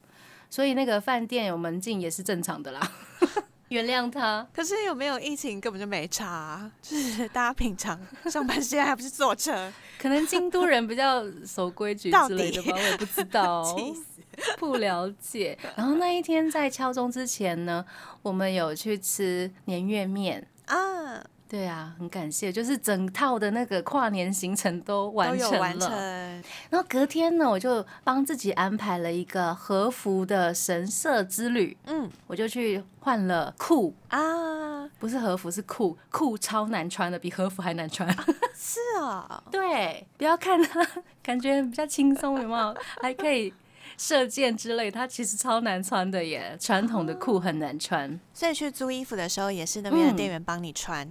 [0.50, 2.92] 所以那个饭店有门禁也是正常的啦。
[3.68, 7.98] 原谅他，可是有没有疫情根本就没差，就是大家平常
[8.30, 13.76] 上班时间还不是坐车，可能京都人比较守规矩之类的吧，我也不知道，
[14.58, 15.58] 不了解。
[15.76, 17.84] 然后那一天在敲钟之前呢，
[18.22, 20.46] 我们有去吃年月面。
[20.66, 21.24] 啊。
[21.54, 26.42] 对啊，很感谢，就是整套的那个跨年行程都完成了。
[26.68, 31.76] 然后隔天呢，我就帮自己安排了一个和服的神社之旅。
[31.86, 38.12] 嗯，我就去换了裤啊，不是和服，是裤，裤超难穿的，比和服还难穿。
[38.52, 40.84] 是啊，对，不要看它，
[41.22, 42.76] 感觉比较轻松，有没有？
[43.00, 43.54] 还可以
[43.96, 46.56] 射箭之类，它其实超难穿的耶。
[46.58, 51.08] 传统的裤很难穿，所以去租衣服的时候，也是那边的店员帮你穿。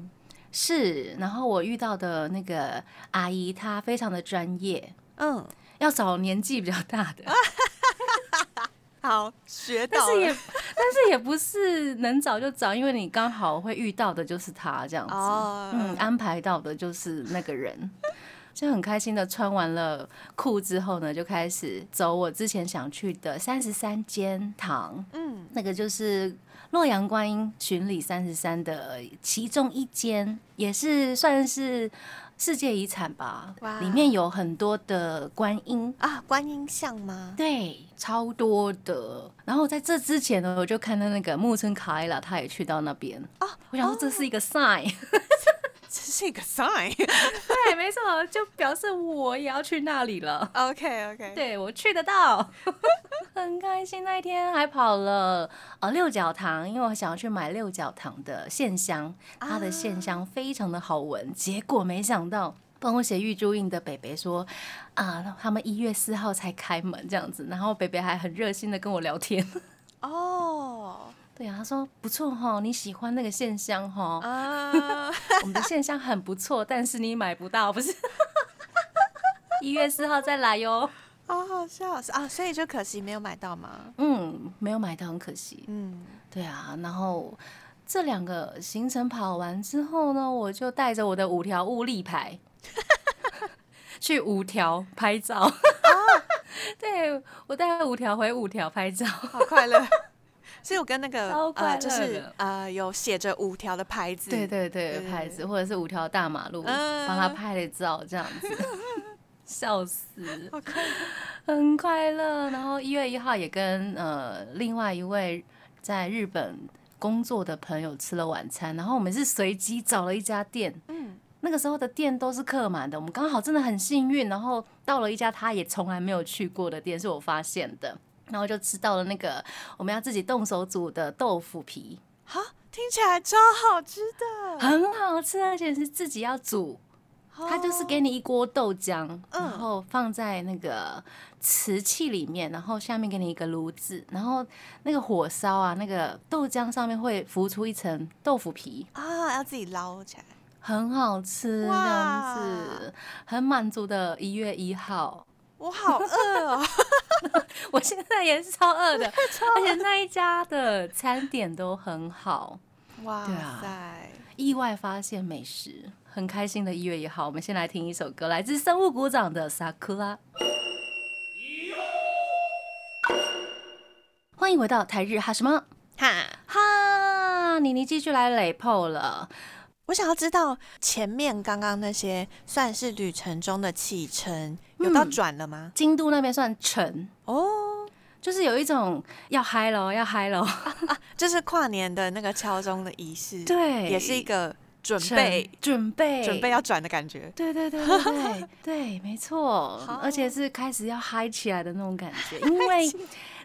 [0.56, 5.44] 是，然后我遇到的那个阿姨，她非常的专业，嗯，
[5.80, 7.24] 要找年纪比较大的，
[9.02, 10.28] 好学到，但是也
[10.78, 15.14] 但是也不是能找就找，因为你刚好会遇到的就是他这样子，
[15.76, 17.90] 嗯，安排到的就是那个人，
[18.54, 26.38] 就很开心的穿完了裤之后呢，就开始走我之前想去的三十三间堂，嗯，那个就是。
[26.74, 31.90] 洛阳观音巡礼三十三的其中一间，也是算是
[32.36, 33.54] 世界遗产吧。
[33.80, 37.36] 里面有很多的观音啊，观音像吗？
[37.38, 39.30] 对，超多的。
[39.46, 43.48] 然后在这之前呢，我就看到那个木村卡伊拉，他也去到那边啊。
[43.70, 44.92] 我想说这是一个 sign。
[45.96, 50.50] 这是一个 sign， 对，没错，就表示我也要去那里了。
[50.56, 52.50] OK OK，对我去得到，
[53.36, 54.04] 很开心。
[54.04, 55.48] 那一天还跑了
[55.82, 61.32] 呃六角堂，因为我想要去买六角堂的线香，它的线香非常的好闻。
[61.32, 64.48] 结果没想到帮我写玉珠印的北北说
[64.96, 69.48] 啊，他们一月四号才开门这样子，然后北北还很热心的跟我聊天。
[70.02, 71.14] 哦。
[71.44, 74.22] 对呀，他说不错哈，你喜欢那个线香哈？
[74.24, 77.94] 啊，我们的线香很不错，但是你买不到，不是？
[79.60, 80.90] 一月四号再来哟。
[81.28, 82.26] 好好笑啊！
[82.30, 83.94] 所以就可惜没有买到吗？
[83.98, 85.66] 嗯，没有买到，很可惜。
[85.68, 86.78] 嗯，对啊。
[86.82, 87.38] 然后
[87.86, 92.40] 这两个行程跑完之后呢，我就带着我的五条物力牌
[94.00, 95.52] 去五条拍照。
[96.80, 99.86] 对我带了五条回五条拍照，好快乐。
[100.64, 108.48] 所以我跟那个呃，就是呃，有写着五条的牌子，对对对，牌子或者是五条大马路，帮他拍了照，这样子，
[109.46, 110.08] 笑死，
[110.52, 110.94] 好快乐，
[111.46, 112.50] 很快乐。
[112.50, 115.44] 然后一月一号也跟呃另外一位
[115.82, 116.58] 在日本
[116.98, 127.98] 工作的朋友吃了晚餐，然后我们是随机找了一家店，嗯，那个时候的店都是客满的，我们刚好真的很幸运，然后到了一家他也从来没有去过的店，是我发现的。
[128.34, 129.44] 然后就吃到了那个
[129.78, 132.42] 我们要自己动手煮的豆腐皮，哈，
[132.72, 136.80] 听起来超好吃的，很好吃，而且是自己要煮。
[137.36, 141.04] 它就是给你一锅豆浆，然后放在那个
[141.40, 144.46] 瓷器里面，然后下面给你一个炉子，然后
[144.84, 148.86] 那个火烧啊，那个豆浆上面会浮出一层豆腐皮。
[148.94, 150.26] 啊，要自己捞起来，
[150.60, 152.94] 很好吃，这样子，
[153.26, 155.26] 很满足的一月一号。
[155.58, 156.64] 我好饿哦！
[157.72, 159.06] 我现在也是超饿的，
[159.56, 162.60] 而且那一家的餐点都很好。
[163.04, 163.26] 哇
[163.62, 164.10] 塞！
[164.36, 170.18] 意外发现美食，很开心的一月一号，我们先来听一首歌，来自生物鼓掌的《Sakura》。
[174.36, 175.64] 欢迎回到台日哈什么
[175.98, 179.30] 哈哈，妮妮继续来雷破了。
[179.88, 185.72] 我想要知道前面刚刚那些算是旅程中的启程，有到转了吗？
[185.76, 187.46] 京都那边算程哦，
[188.22, 190.48] 就是有一种要嗨喽，要嗨喽，
[191.18, 197.30] 就是跨年的那个敲钟的仪式，对，也是一个准备准备准备要转的感觉。
[197.36, 202.90] 对对对对对 对，没错，而且是开始要嗨起来的那种感觉，因 为。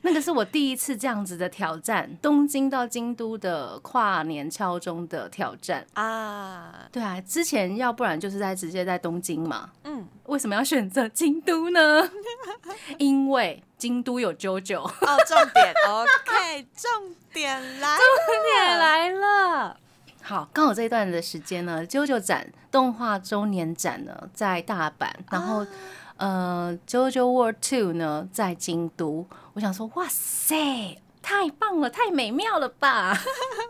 [0.03, 6.89] 那个是我第一次这样子的挑战，东京到京都的跨年敲钟的挑战啊！
[6.93, 9.71] 对啊，之前要不然就是在直接在东京嘛。
[9.85, 12.11] 嗯，为什么要选择京都呢？
[12.99, 14.83] 因为京都有九九。
[14.83, 14.91] 哦，
[15.27, 18.05] 重点，OK，重点来，重
[18.45, 19.77] 点来了。
[20.23, 25.67] 好，刚好这一段的时间呢，九九展动画周年展呢在大阪，然后。
[26.19, 29.25] 呃，JoJo World Two 呢，在京都。
[29.59, 33.19] 我想说，哇塞，太棒了，太美妙了吧！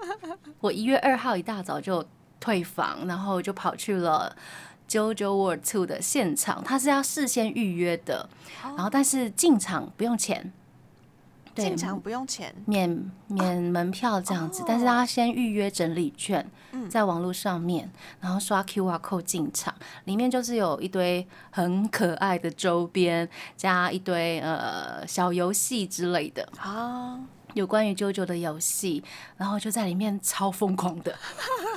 [0.61, 2.05] 我一月二号一大早就
[2.39, 4.37] 退房，然后就跑去了
[4.87, 6.63] JoJo World Two 的现场。
[6.63, 8.29] 它是要事先预约的，
[8.63, 10.53] 然后但是进场不用钱。
[11.59, 16.49] 进场不用钱，免免门票这样子，但是他先预约整理券，
[16.89, 17.91] 在网络上面，
[18.21, 27.21] 然后刷 Q R code 进场，里面就是有一堆很可爱的周边，加一堆呃小游戏之类的啊，
[27.55, 29.03] 有关于啾啾的游戏，
[29.37, 31.15] 然后就在里面超疯狂的，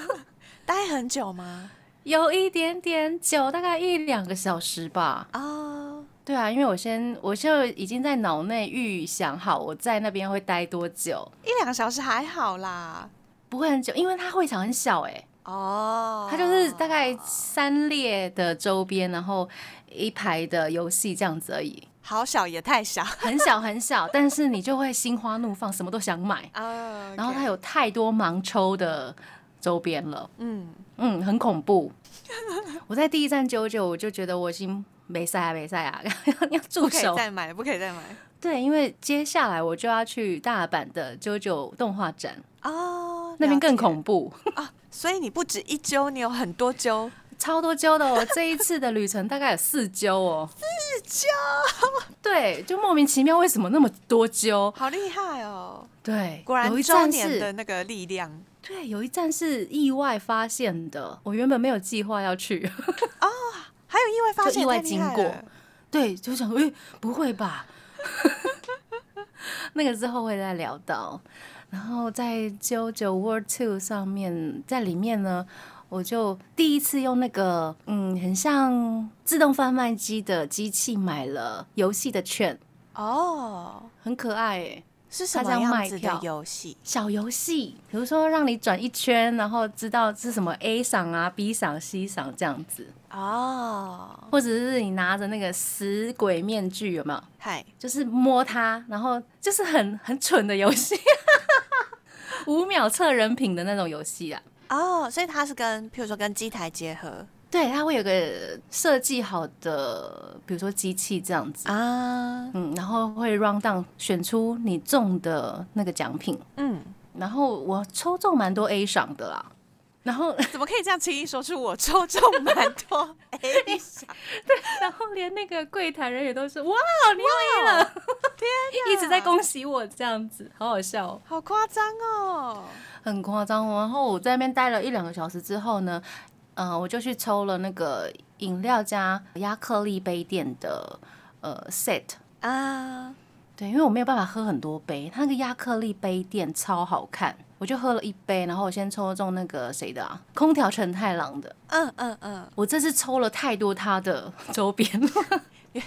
[0.66, 1.72] 待很久吗？
[2.04, 5.28] 有一点点久，大概一两个小时吧。
[5.32, 5.81] 啊。
[6.24, 13.10] 对啊，因为我先我就已经在脑内预想好我在那边会待多久，一两个小时还好啦，
[13.50, 15.24] 不会很久，因为它会场很小哎。
[15.44, 19.50] 哦，它就是大概三列的周边，然后
[19.92, 21.82] 一排的游戏这样子而已。
[22.04, 27.14] 好小也太小，很小很小，但是你就会心花怒放，什么都想买啊。
[27.18, 29.14] 然后它有太多盲抽的
[29.60, 31.92] 周边了，嗯嗯，很恐怖。
[32.86, 34.86] 我在第一站九九，我就觉得我已经。
[35.12, 36.02] 没赛啊，没赛啊！
[36.26, 38.00] 要 要住手，再买，不可以再买。
[38.40, 44.72] 对，因为接下来我就要去大阪的九九动画展哦，那边更恐怖啊！
[44.90, 48.26] 所以你不止一揪，你有很多揪，超多揪的哦。
[48.34, 51.28] 这一次的旅程大概有四揪哦，四揪。
[52.22, 55.88] 对，就莫名其妙为什么那么多揪，好厉害哦！
[56.02, 58.42] 对，果然有一站是的那个力量。
[58.64, 62.70] 对，有一站是意外发现的，我原本没有计划要去
[63.20, 63.28] 哦。
[63.92, 65.30] 还有意外发现，意外经过，
[65.92, 67.66] 对，就想，哎，不会吧？
[69.74, 71.20] 那个之后会再聊到。
[71.70, 75.46] 然后在《JoJo World Two》上面，在里面呢，
[75.90, 82.58] 我就第一次用那个，嗯，很像自动贩卖机的机器买了游戏的券，
[82.96, 84.84] 哦，很可爱哎。
[85.12, 86.78] 是什么样子的游戏？
[86.84, 94.18] 小游戏，比如说让你转一圈，然后知道是什么 A 赏啊、B 赏、C 赏这样子哦。
[94.32, 97.22] 或者是你拿着那个死鬼面具，有没有？
[97.38, 100.96] 嗨，就是摸它，然后就是很很蠢的游戏，
[102.48, 104.42] 五秒测人品的那种游戏啊。
[104.70, 107.28] 哦，所以它是跟，譬如说跟机台结合。
[107.52, 116.82] 对，它会有个设计好的，比如说机器这样子啊，嗯，然后会 round down 选出你中的那个奖品，嗯，
[117.18, 119.46] 然后我抽中蛮多 A 赏的啦，
[120.04, 122.56] 然后 怎么可以这样轻易说出我抽中蛮
[122.88, 124.08] 多 A 赏？
[124.48, 126.74] 对，然后连那个柜台人员都是哇，
[127.18, 127.84] 你又 A 了，
[128.38, 132.64] 天，一直在恭喜我这样子，好好笑，好夸张哦，
[133.04, 133.68] 很夸张。
[133.68, 136.02] 然后我在那边待了一两个小时之后呢。
[136.56, 141.00] 嗯，我就去抽了那个饮料加亚克力杯垫的
[141.40, 142.04] 呃 set
[142.42, 143.14] 啊，
[143.56, 150.22] 对，因为我没有办法喝很多杯，它那个亚克力杯垫超好看，我就喝了一杯，然后我先抽中那个谁的啊？
[150.34, 155.10] 空调陈太郎的，嗯嗯嗯，我这次抽了太多他的周边了，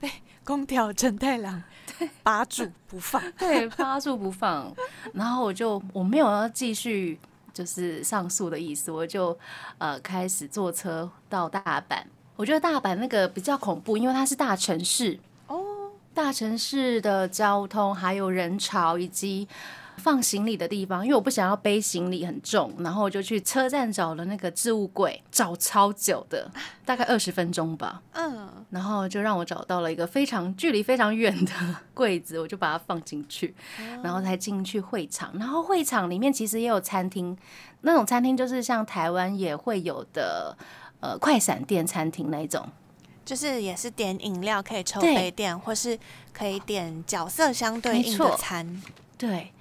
[0.00, 0.10] 被
[0.42, 1.62] 空调陈太郎
[2.22, 4.74] 扒住不放，对，扒住不放，
[5.14, 7.20] 然后我就我没有要继续。
[7.60, 9.38] 就是上诉的意思，我就
[9.76, 12.02] 呃开始坐车到大阪。
[12.36, 15.62] 我觉得大阪那个比较恐怖，因为它是大城市哦，
[16.14, 19.46] 大城市的交通还有人潮以及。
[20.00, 26.50] 放行李的地方，因为我不想要背行李很重，然后我就去车站找了那个置物柜，找超久的，
[26.84, 28.02] 大概二十分钟吧。
[28.12, 31.52] 嗯，然后就让我找到了一个非常距离非常远的
[31.92, 33.54] 柜子，我就把它放进去，
[34.02, 35.30] 然后才进去会场。
[35.38, 37.36] 然后会场里面其实也有餐厅，
[37.82, 40.56] 那种餐厅就是像台湾也会有的，
[41.00, 42.66] 呃，快闪店餐厅那种，
[43.24, 45.98] 就是也是点饮料可以抽杯垫，或是
[46.32, 48.82] 可以点角色相对应的餐，
[49.18, 49.52] 对。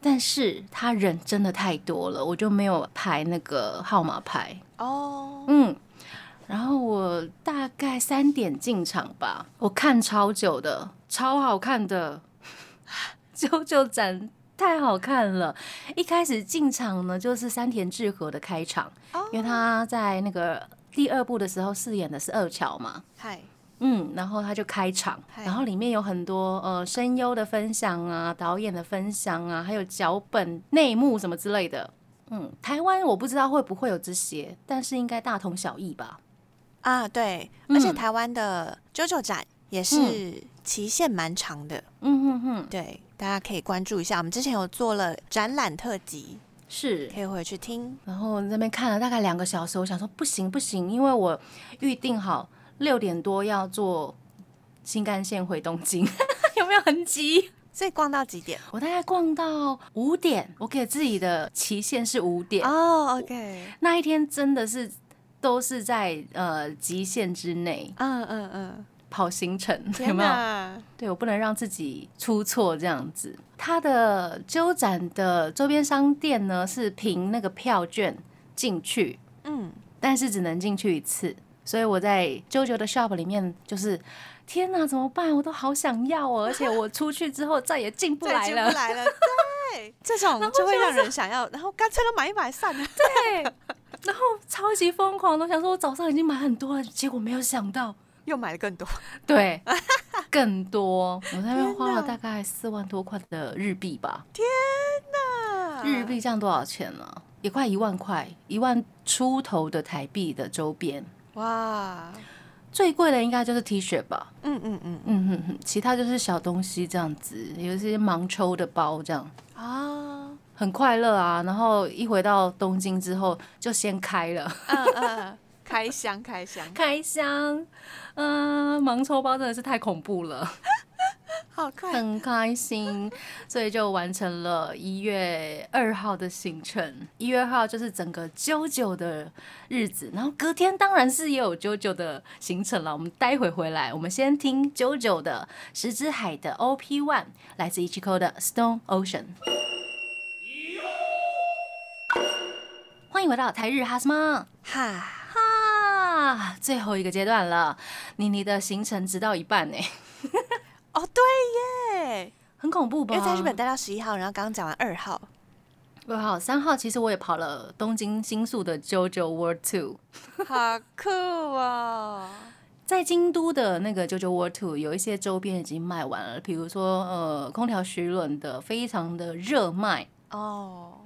[0.00, 5.44] 但是他人真的太多了，我就没有排那个号码牌哦。
[5.48, 5.74] 嗯，
[6.46, 12.20] 然后我大概三点进场吧，我看超久的，超好看的，
[13.34, 15.54] 九九展太好看了。
[15.96, 18.92] 一开始进场呢，就是山田智和的开场，
[19.32, 23.02] 因为他在那个第二部的时候饰演的是二乔嘛。
[23.16, 23.40] 嗨。
[23.80, 31.88] 嗯，然后他就开场，然后里面有很多呃声优的分享啊，导演的分享啊，还有脚本内幕什么之类的。
[32.30, 36.18] 嗯，台湾我不知道会不会有这些，但是应该大同小异吧。
[36.80, 41.82] 啊，对，而且台湾的 JoJo 展也是期限蛮长的。
[42.00, 44.18] 嗯哼哼，对，大家可以关注一下。
[44.18, 47.96] 我们之前有做了展览特辑，是可以回去听。
[48.04, 51.40] 然后那边看了大概两个小时，我想说不行不行，因为我
[51.80, 52.48] 预定好。
[52.78, 54.14] 六点多要坐
[54.82, 56.06] 新干线回东京，
[56.56, 57.50] 有没有很急？
[57.72, 58.58] 所以逛到几点？
[58.72, 60.52] 我大概逛到五点。
[60.58, 62.66] 我给自己的期限是五点。
[62.66, 63.66] 哦，OK。
[63.80, 64.90] 那一天真的是
[65.40, 67.92] 都是在呃极限之内。
[67.98, 68.86] 嗯嗯嗯。
[69.10, 69.74] 跑行程
[70.06, 70.82] 有没有？
[70.98, 73.34] 对我不能让自己出错这样子。
[73.56, 78.14] 它的鸠展的周边商店呢是凭那个票券
[78.54, 81.34] 进去，嗯，但是只能进去一次。
[81.68, 84.00] 所以我在啾啾的 shop 里面，就是
[84.46, 85.30] 天哪，怎么办？
[85.36, 88.46] 我都好想要哦，而且我出去之后再也进不来了。
[88.46, 89.04] 进不来了，
[89.74, 92.86] 对，这种就会让人想要，然后干脆都买一买算了。
[92.96, 93.42] 对，
[94.02, 97.94] 然后超级疯狂，我想说我早上已经买很多了，结果没有想到
[98.24, 98.88] 又买了更多。
[99.26, 99.60] 对，
[100.30, 104.24] 更多，我那边花了大概四万多块的日币吧。
[104.32, 104.46] 天
[105.12, 107.22] 哪，日币这样多少钱呢？
[107.42, 111.04] 也快一万块，一万出头的台币的周边。
[111.38, 112.12] 哇，
[112.72, 114.32] 最贵的应该就是 T 恤吧。
[114.42, 115.00] 嗯嗯嗯。
[115.04, 119.30] 嗯嗯嗯，其他就是小东西这样子，有一些盲抽的包这样。
[119.54, 121.42] 啊，很快乐啊。
[121.44, 126.66] 然后一回到东京之后，就先开了，嗯嗯，开箱开箱。
[126.74, 127.64] 开箱，
[128.14, 130.50] 嗯，盲抽包真的是太恐怖了。
[131.90, 133.10] 很开心，
[133.48, 137.08] 所以就完成了一月二号的行程。
[137.16, 139.30] 一月二号就是整个九九的
[139.66, 142.92] 日子，然后隔天当然是也有九九的行程了。
[142.92, 149.24] 我们待会回来，我们先听九九的石之海的 OP One，来自 Ichiko 的 Stone Ocean。
[153.10, 154.92] 欢迎回到台日哈什么哈
[155.32, 157.76] 哈，最后一个阶段了，
[158.16, 159.76] 妮妮的行程直到一半呢。
[160.98, 161.22] 哦，对
[162.00, 163.14] 耶，很恐怖吧？
[163.14, 165.20] 因为在日本待到十一号，然后刚刚讲完二号，
[166.08, 169.96] 二号、三号，其实我也跑了东京新宿的 JoJo World Two，
[170.44, 172.26] 好酷哦！
[172.84, 180.97] 在京都的那个 JoJo World Two 有一些周边已经卖完了，比如说呃空调徐轮的，非常的热卖哦。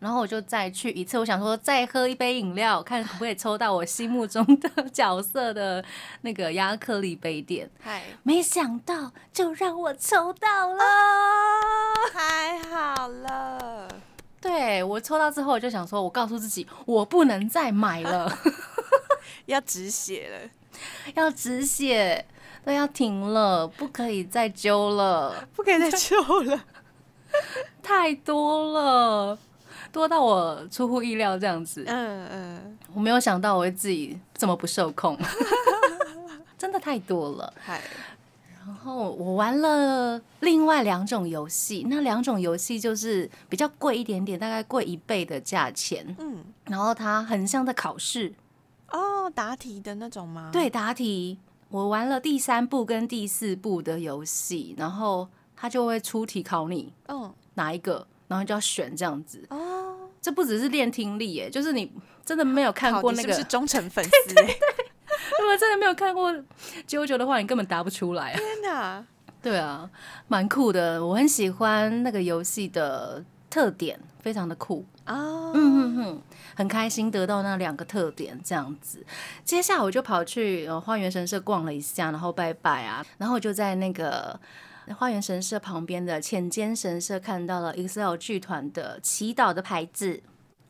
[0.00, 5.84] 然后我就再去一次，我想说再喝一杯饮料，看可不可以抽到我心目中的 角色的
[6.22, 7.70] 那个亚克力杯垫。
[7.82, 10.82] 嗨，没想到就让我抽到了，
[12.12, 13.88] 太好了！
[14.40, 18.38] 对我抽到之后，我就想说，我告诉自己，我不能再买了
[19.44, 20.50] 要止血了，
[21.14, 22.24] 要止血，
[22.64, 26.64] 都要停了，不可以再揪了，不可以再揪了，
[27.82, 29.38] 太多了。
[29.92, 35.18] 多到我出乎意料这样子，嗯嗯，我没有想到我会自己这么不受控，
[36.56, 37.52] 真的太多了。
[37.58, 37.80] 嗨，
[38.64, 46.14] 然后我玩了另外两种游戏，那两种游戏就是比较贵一点点，大概贵一倍的价钱。
[46.18, 48.32] 嗯，然后它很像在考试
[48.90, 50.50] 哦，答题的那种吗？
[50.52, 51.38] 对，答题。
[51.70, 59.44] 我玩了第三部跟第四部的游戏，然后它就会出题考你，嗯，哪一个，然后就要选这样子。
[59.50, 59.96] 哦。
[60.22, 61.90] 这不只是练听力耶，就是你
[62.26, 64.34] 真的没有看过那个是忠诚粉丝。
[64.36, 66.30] 如果真的没有看过
[66.86, 68.34] 啾啾的话，你根本答不出来。
[68.34, 69.02] 天哪！
[69.40, 69.88] 对啊，
[70.28, 75.16] 蛮酷的，我很喜欢那个游戏的特点，非常的酷啊。
[75.16, 76.22] 嗯嗯嗯，
[76.54, 79.02] 很开心得到那两个特点，这样子。
[79.42, 84.38] 接下来我就跑去呃花园神社逛了一下，然后拜拜啊，然后我就在那个。
[84.94, 90.22] 花园神社旁边的浅间神社看到了 Excel 剧团的祈祷的牌子。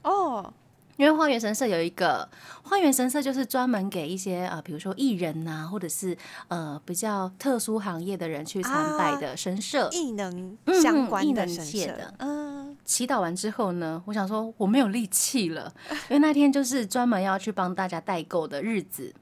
[0.03, 0.53] 哦，
[0.97, 2.29] 因为花园神社有一个
[2.63, 6.17] 花园神社，就是专门给一些啊，比如说艺人呐，或者是
[6.49, 11.87] 呃比较特殊行业的人去参拜的神社，艺能相关的神社。
[11.89, 12.15] 的。
[12.19, 15.73] 嗯，祈祷完之后呢，我想说我没有力气了，
[16.09, 19.15] 因为那天就是专门要去帮大家代购的日子。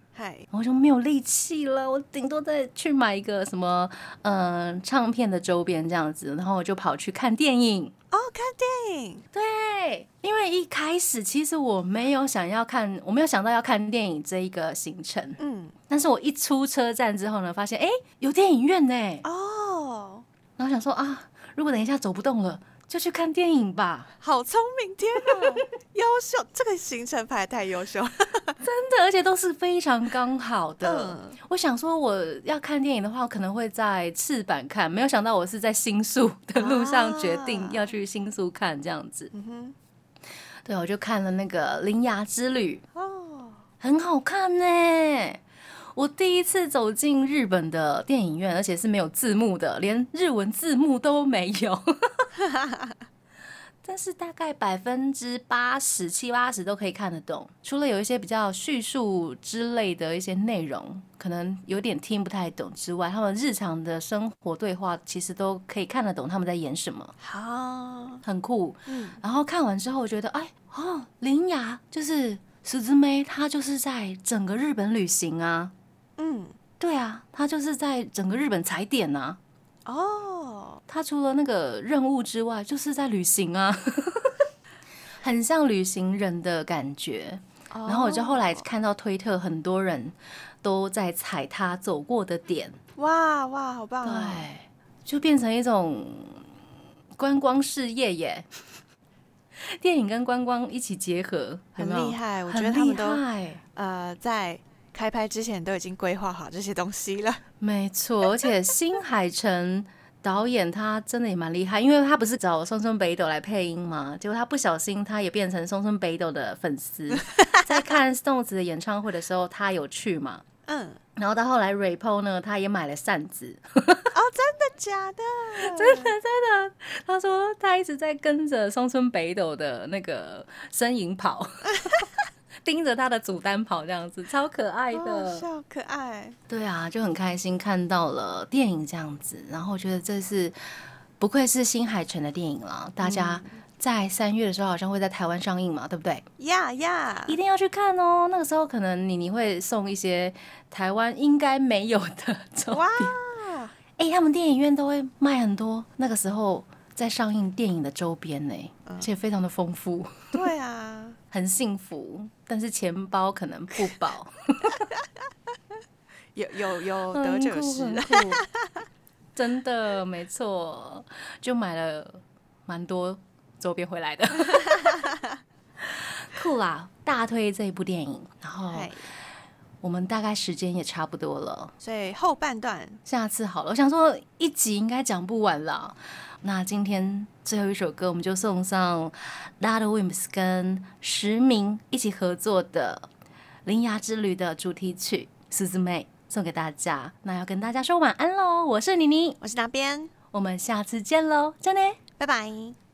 [0.51, 3.89] 我就没有力气了，我顶多再去买一个什么，
[4.23, 7.93] 嗯，唱片的周边这样子，然后我就跑去看电影。
[8.11, 15.35] 哦，看电影，对，因为一开始其实我没有想要看，我没有想到要看电影这一个行程。
[15.39, 17.87] 嗯，但是我一出车站之后呢，发现哎，
[18.21, 19.21] 有电影院呢。
[19.25, 20.23] 哦，
[20.57, 22.59] 然后想说啊，如果等一下走不动了。
[22.89, 24.07] 就去看电影吧。
[24.18, 25.55] 好聪明，天啊，
[25.93, 26.45] 优秀！
[26.55, 28.01] 这个行程排太优秀，
[28.47, 31.30] 真的，而且都是非常刚好的。
[31.51, 39.30] 我想说，我要看电影的话，可能会在赤坂看，没有想到我是在新宿的路上决定要去新宿看这样子。
[39.34, 39.74] 嗯哼，
[40.64, 44.64] 对，我就看了那个《铃芽之旅》，哦，很好看呢。
[45.99, 51.82] 我第一次走进日本的电影院，而且是没有字幕的，连日文字幕都没有。
[53.84, 67.12] 但是大概百分之八十七八十都可以看得懂，除了有一些比较叙述之类的一些内容，可能有点听不太懂之外，他们日常的生活对话其实都可以看得懂他们在演什么。
[67.18, 68.72] 好，很酷。
[68.86, 75.72] 嗯，然后看完之后，我觉得，哎，哦，铃芽就是石之妹，她就是在整个日本旅行啊。
[76.19, 76.47] 嗯，
[76.79, 79.37] 对啊，他就是在整个日本踩点呐。
[79.87, 83.75] 哦，他除了那个任务之外，就是在旅行啊，
[85.23, 87.41] 很像旅行人的感觉。
[87.73, 90.11] 然后我就后来看到推特，很多人
[90.62, 92.73] 都在踩他走过的点。
[92.97, 94.07] 哇哇，好棒！
[94.07, 94.59] 对，
[95.05, 96.07] 就变成一种
[97.16, 98.45] 观光事业耶。
[99.81, 102.45] 电影跟观光一起结合，很厉害。
[102.45, 103.05] 我觉得他们都
[103.75, 104.59] 呃在。
[104.99, 108.32] 开拍之前都已经规划好这些东西了，没错。
[108.32, 109.86] 而且新海诚
[110.20, 117.16] 导演他真的也蛮厉害，因为他不是找松村北斗来配音嘛，结果他不小心他也变成松村北斗的粉丝，
[117.64, 125.22] 在看 Stones 的演唱会的时候，他有去嘛，嗯，然后到后来 Repo 呢，他也买了扇子，哦，真的假的？
[125.78, 126.22] 真的真
[126.68, 126.74] 的，
[127.07, 131.49] 他说他一直在跟着松村北斗的那个身影跑。
[132.65, 136.33] 盯着他的主单跑，这样子超可爱的，笑可爱。
[136.47, 140.53] 对啊，就很开心看到了电影这样子，然后觉得这是
[141.19, 142.93] 不愧是新海诚的电影了。
[142.95, 143.41] 大家
[143.79, 146.23] 在三月的时候好像会在台湾上映嘛，对不对？
[146.39, 148.29] 呀呀，一定要去看哦。
[148.31, 150.33] 那个时候可能你你会送一些
[150.71, 152.87] 台湾应该没有的周边。
[153.97, 158.55] 哎，他们电影院都会卖很多那个时候在上映电影的周边呢，
[158.85, 160.05] 而且非常的丰富。
[160.31, 161.05] 对啊。
[161.31, 164.26] 很幸福，但是钱包可能不保。
[166.34, 167.94] 有有有得者失，
[169.34, 171.05] 真的没错，
[171.40, 172.14] 就买了
[172.64, 173.16] 蛮多
[173.59, 174.26] 周边回来的。
[176.40, 178.72] 酷啦，大推这一部电影，然后
[179.80, 183.70] 我们大概时间也差不多了，所以后半段下次好了。
[183.70, 185.96] 我想说一集应该讲不完了。
[186.43, 189.11] 那今天最后一首歌，我们就送上
[189.61, 193.01] Lad Wims 跟实名一起合作的
[193.64, 197.12] 《铃芽之旅》的主题曲《苏子妹》，送给大家。
[197.22, 198.64] 那要跟大家说晚安喽！
[198.64, 201.80] 我是妮妮，我是达边，我们下次见喽，真的，
[202.16, 202.88] 拜拜。